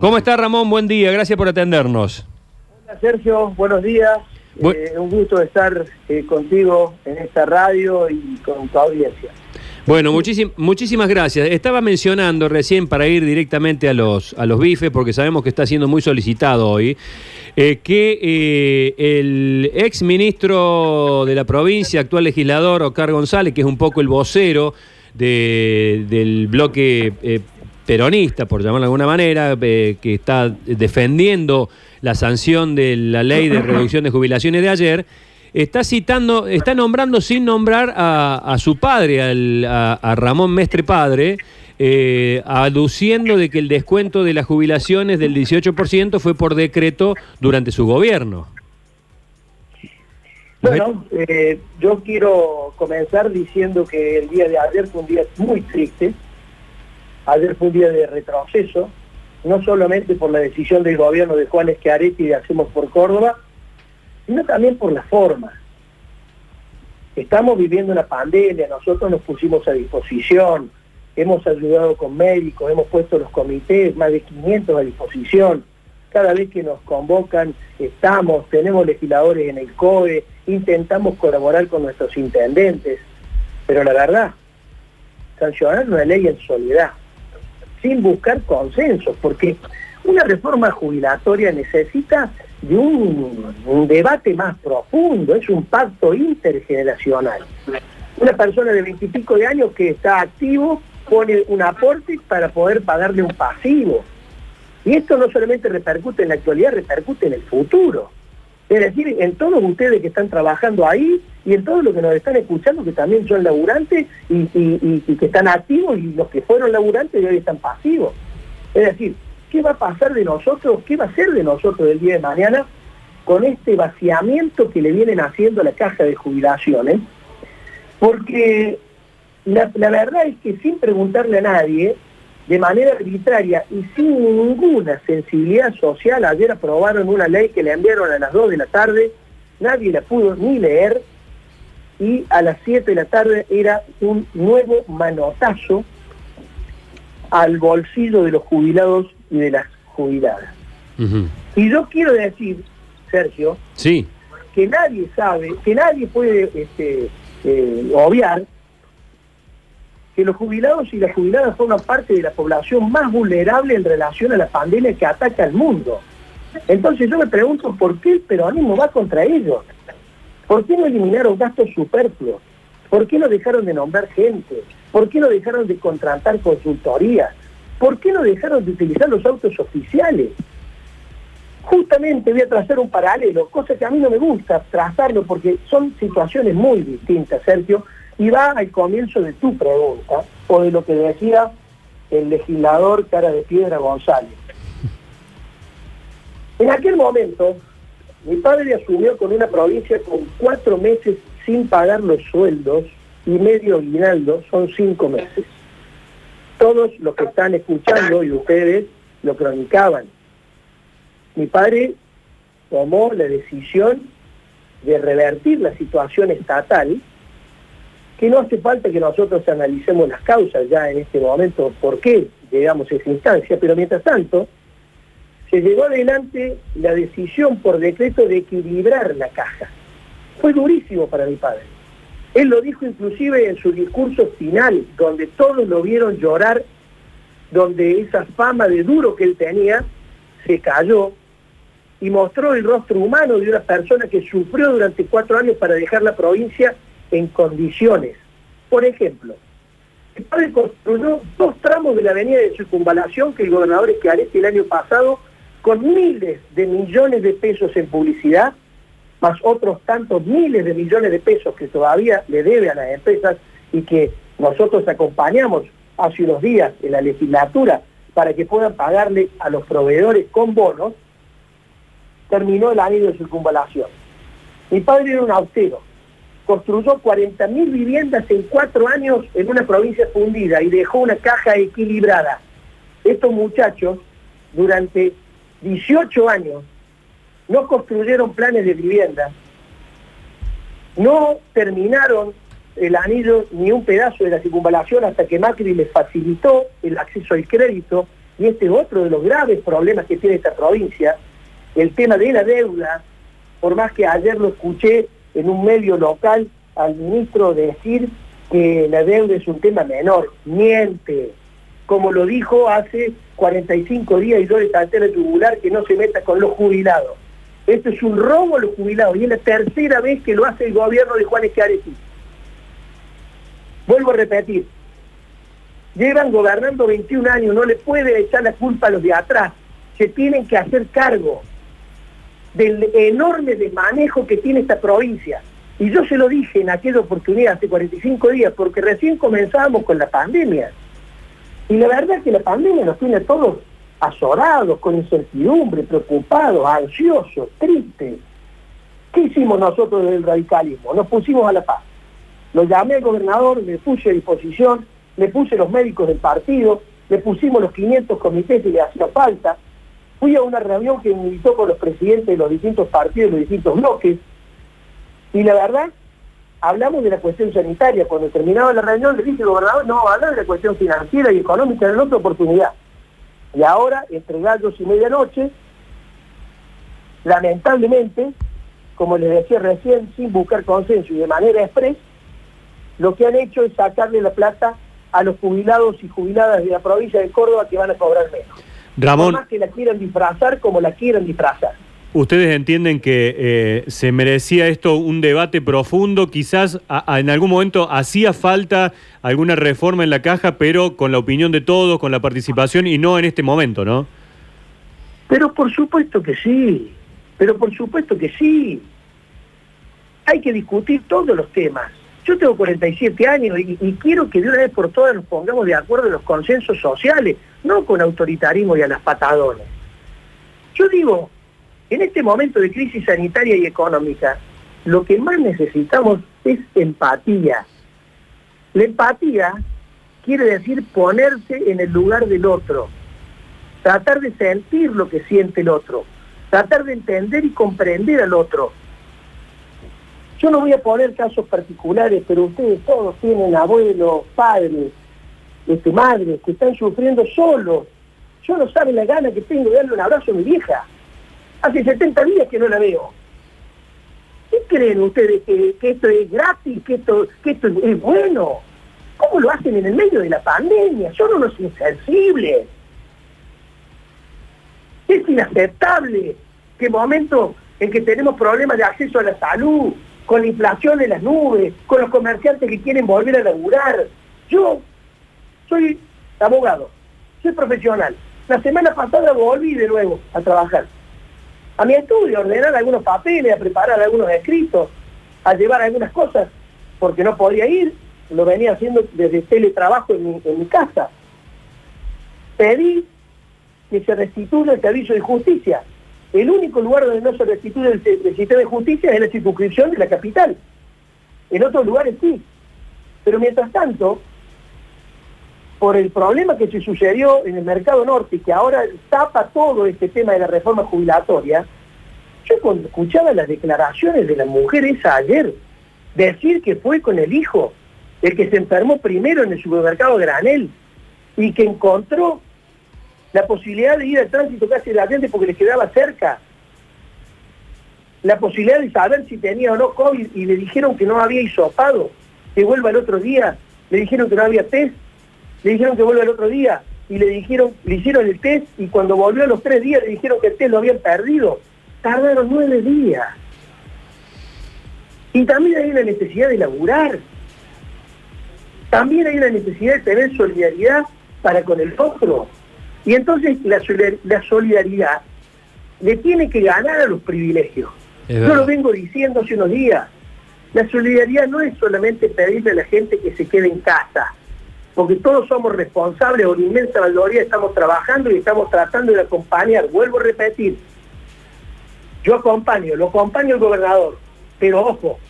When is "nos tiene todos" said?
342.84-343.58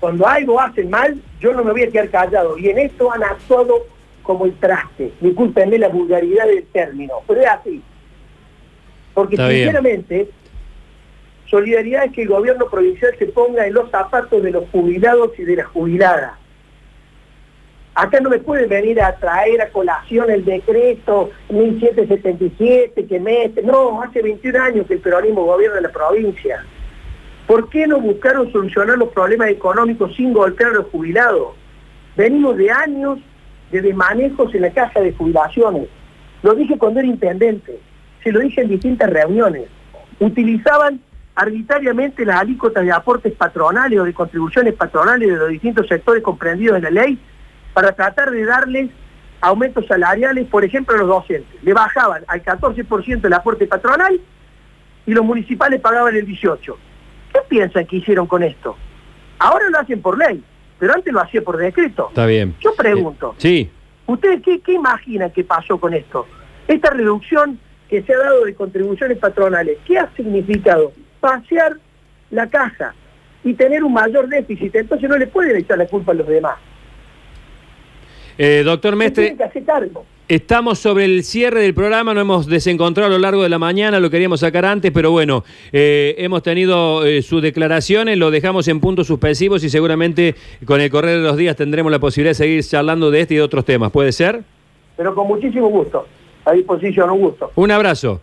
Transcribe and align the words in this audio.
cuando 0.00 0.28
algo 0.28 0.60
hacen 0.60 0.90
mal, 0.90 1.18
yo 1.40 1.54
no 1.54 1.64
me 1.64 1.72
voy 1.72 1.84
a 1.84 1.90
quedar 1.90 2.10
callado. 2.10 2.58
Y 2.58 2.68
en 2.68 2.78
esto 2.78 3.10
han 3.10 3.24
actuado 3.24 3.86
como 4.22 4.44
el 4.44 4.54
traste. 4.58 5.10
Discúlpenme 5.22 5.78
la 5.78 5.88
vulgaridad 5.88 6.46
del 6.46 6.66
término, 6.66 7.14
pero 7.26 7.40
es 7.40 7.48
así. 7.48 7.82
Porque 9.14 9.38
sinceramente, 9.38 10.28
solidaridad 11.46 12.04
es 12.04 12.12
que 12.12 12.20
el 12.20 12.28
gobierno 12.28 12.66
provincial 12.68 13.14
se 13.18 13.24
ponga 13.28 13.66
en 13.66 13.72
los 13.72 13.90
zapatos 13.90 14.42
de 14.42 14.50
los 14.50 14.68
jubilados 14.68 15.30
y 15.38 15.44
de 15.44 15.56
las 15.56 15.68
jubiladas 15.68 16.34
Acá 17.96 18.20
no 18.20 18.28
me 18.28 18.38
pueden 18.38 18.68
venir 18.68 19.00
a 19.00 19.16
traer 19.16 19.58
a 19.62 19.70
colación 19.70 20.30
el 20.30 20.44
decreto 20.44 21.30
1777 21.48 23.06
que 23.06 23.18
mete. 23.18 23.62
No, 23.62 24.02
hace 24.02 24.20
21 24.20 24.62
años 24.62 24.86
que 24.86 24.94
el 24.94 25.00
peronismo 25.00 25.46
gobierna 25.46 25.80
la 25.80 25.88
provincia. 25.88 26.62
¿Por 27.46 27.70
qué 27.70 27.86
no 27.86 27.98
buscaron 27.98 28.52
solucionar 28.52 28.98
los 28.98 29.08
problemas 29.08 29.48
económicos 29.48 30.14
sin 30.14 30.34
golpear 30.34 30.72
a 30.72 30.74
los 30.74 30.86
jubilados? 30.88 31.54
Venimos 32.18 32.58
de 32.58 32.70
años 32.70 33.18
de 33.72 33.80
desmanejos 33.80 34.54
en 34.54 34.60
la 34.60 34.70
caja 34.72 35.00
de 35.00 35.14
jubilaciones. 35.14 35.88
Lo 36.42 36.54
dije 36.54 36.76
cuando 36.76 37.00
era 37.00 37.08
intendente, 37.08 37.80
se 38.22 38.30
lo 38.30 38.40
dije 38.40 38.60
en 38.60 38.68
distintas 38.68 39.08
reuniones. 39.08 39.68
Utilizaban 40.20 41.00
arbitrariamente 41.34 42.26
las 42.26 42.42
alícuotas 42.42 42.84
de 42.84 42.92
aportes 42.92 43.32
patronales 43.32 43.98
o 43.98 44.04
de 44.04 44.12
contribuciones 44.12 44.74
patronales 44.74 45.30
de 45.30 45.36
los 45.36 45.48
distintos 45.48 45.88
sectores 45.88 46.22
comprendidos 46.22 46.76
en 46.76 46.82
la 46.82 46.90
ley 46.90 47.18
para 47.76 47.92
tratar 47.92 48.30
de 48.30 48.42
darles 48.46 48.88
aumentos 49.42 49.86
salariales, 49.86 50.46
por 50.48 50.64
ejemplo, 50.64 50.94
a 50.94 50.98
los 50.98 51.08
docentes. 51.08 51.62
Le 51.62 51.74
bajaban 51.74 52.24
al 52.26 52.42
14% 52.42 53.22
el 53.22 53.32
aporte 53.34 53.66
patronal 53.66 54.18
y 55.04 55.12
los 55.12 55.22
municipales 55.22 55.78
pagaban 55.82 56.16
el 56.16 56.26
18%. 56.26 56.74
¿Qué 57.34 57.38
piensan 57.50 57.84
que 57.86 57.96
hicieron 57.96 58.26
con 58.26 58.42
esto? 58.42 58.78
Ahora 59.38 59.68
lo 59.68 59.78
hacen 59.78 60.00
por 60.00 60.16
ley, 60.16 60.42
pero 60.78 60.94
antes 60.94 61.12
lo 61.12 61.20
hacía 61.20 61.42
por 61.42 61.58
decreto. 61.58 62.06
Está 62.08 62.24
bien. 62.24 62.54
Yo 62.60 62.74
pregunto, 62.74 63.32
Eh, 63.32 63.40
sí. 63.42 63.70
¿ustedes 64.06 64.40
qué, 64.42 64.60
qué 64.60 64.72
imaginan 64.72 65.30
que 65.32 65.44
pasó 65.44 65.78
con 65.78 65.92
esto? 65.92 66.26
Esta 66.66 66.88
reducción 66.88 67.60
que 67.90 68.00
se 68.04 68.14
ha 68.14 68.18
dado 68.18 68.46
de 68.46 68.54
contribuciones 68.54 69.18
patronales, 69.18 69.76
¿qué 69.86 69.98
ha 69.98 70.08
significado? 70.16 70.92
Pasear 71.20 71.76
la 72.30 72.46
caja 72.48 72.94
y 73.44 73.52
tener 73.52 73.84
un 73.84 73.92
mayor 73.92 74.28
déficit, 74.28 74.74
entonces 74.76 75.10
no 75.10 75.18
le 75.18 75.26
pueden 75.26 75.58
echar 75.58 75.76
la 75.76 75.86
culpa 75.86 76.12
a 76.12 76.14
los 76.14 76.26
demás. 76.26 76.56
Eh, 78.38 78.62
doctor 78.64 78.96
Mestre, 78.96 79.34
estamos 80.28 80.78
sobre 80.78 81.06
el 81.06 81.24
cierre 81.24 81.62
del 81.62 81.72
programa, 81.72 82.12
no 82.12 82.20
hemos 82.20 82.46
desencontrado 82.46 83.08
a 83.08 83.10
lo 83.10 83.18
largo 83.18 83.42
de 83.42 83.48
la 83.48 83.58
mañana, 83.58 83.98
lo 83.98 84.10
queríamos 84.10 84.40
sacar 84.40 84.66
antes, 84.66 84.92
pero 84.92 85.10
bueno, 85.10 85.42
eh, 85.72 86.14
hemos 86.18 86.42
tenido 86.42 87.06
eh, 87.06 87.22
sus 87.22 87.40
declaraciones, 87.40 88.18
lo 88.18 88.30
dejamos 88.30 88.68
en 88.68 88.80
puntos 88.80 89.06
suspensivos 89.06 89.64
y 89.64 89.70
seguramente 89.70 90.34
con 90.66 90.82
el 90.82 90.90
correr 90.90 91.16
de 91.16 91.22
los 91.22 91.38
días 91.38 91.56
tendremos 91.56 91.90
la 91.90 91.98
posibilidad 91.98 92.32
de 92.32 92.34
seguir 92.34 92.62
charlando 92.62 93.10
de 93.10 93.20
este 93.20 93.34
y 93.34 93.36
de 93.38 93.42
otros 93.42 93.64
temas. 93.64 93.90
¿Puede 93.90 94.12
ser? 94.12 94.42
Pero 94.98 95.14
con 95.14 95.28
muchísimo 95.28 95.68
gusto. 95.68 96.06
A 96.44 96.52
disposición, 96.52 97.10
un 97.10 97.20
gusto. 97.20 97.50
Un 97.56 97.70
abrazo. 97.70 98.14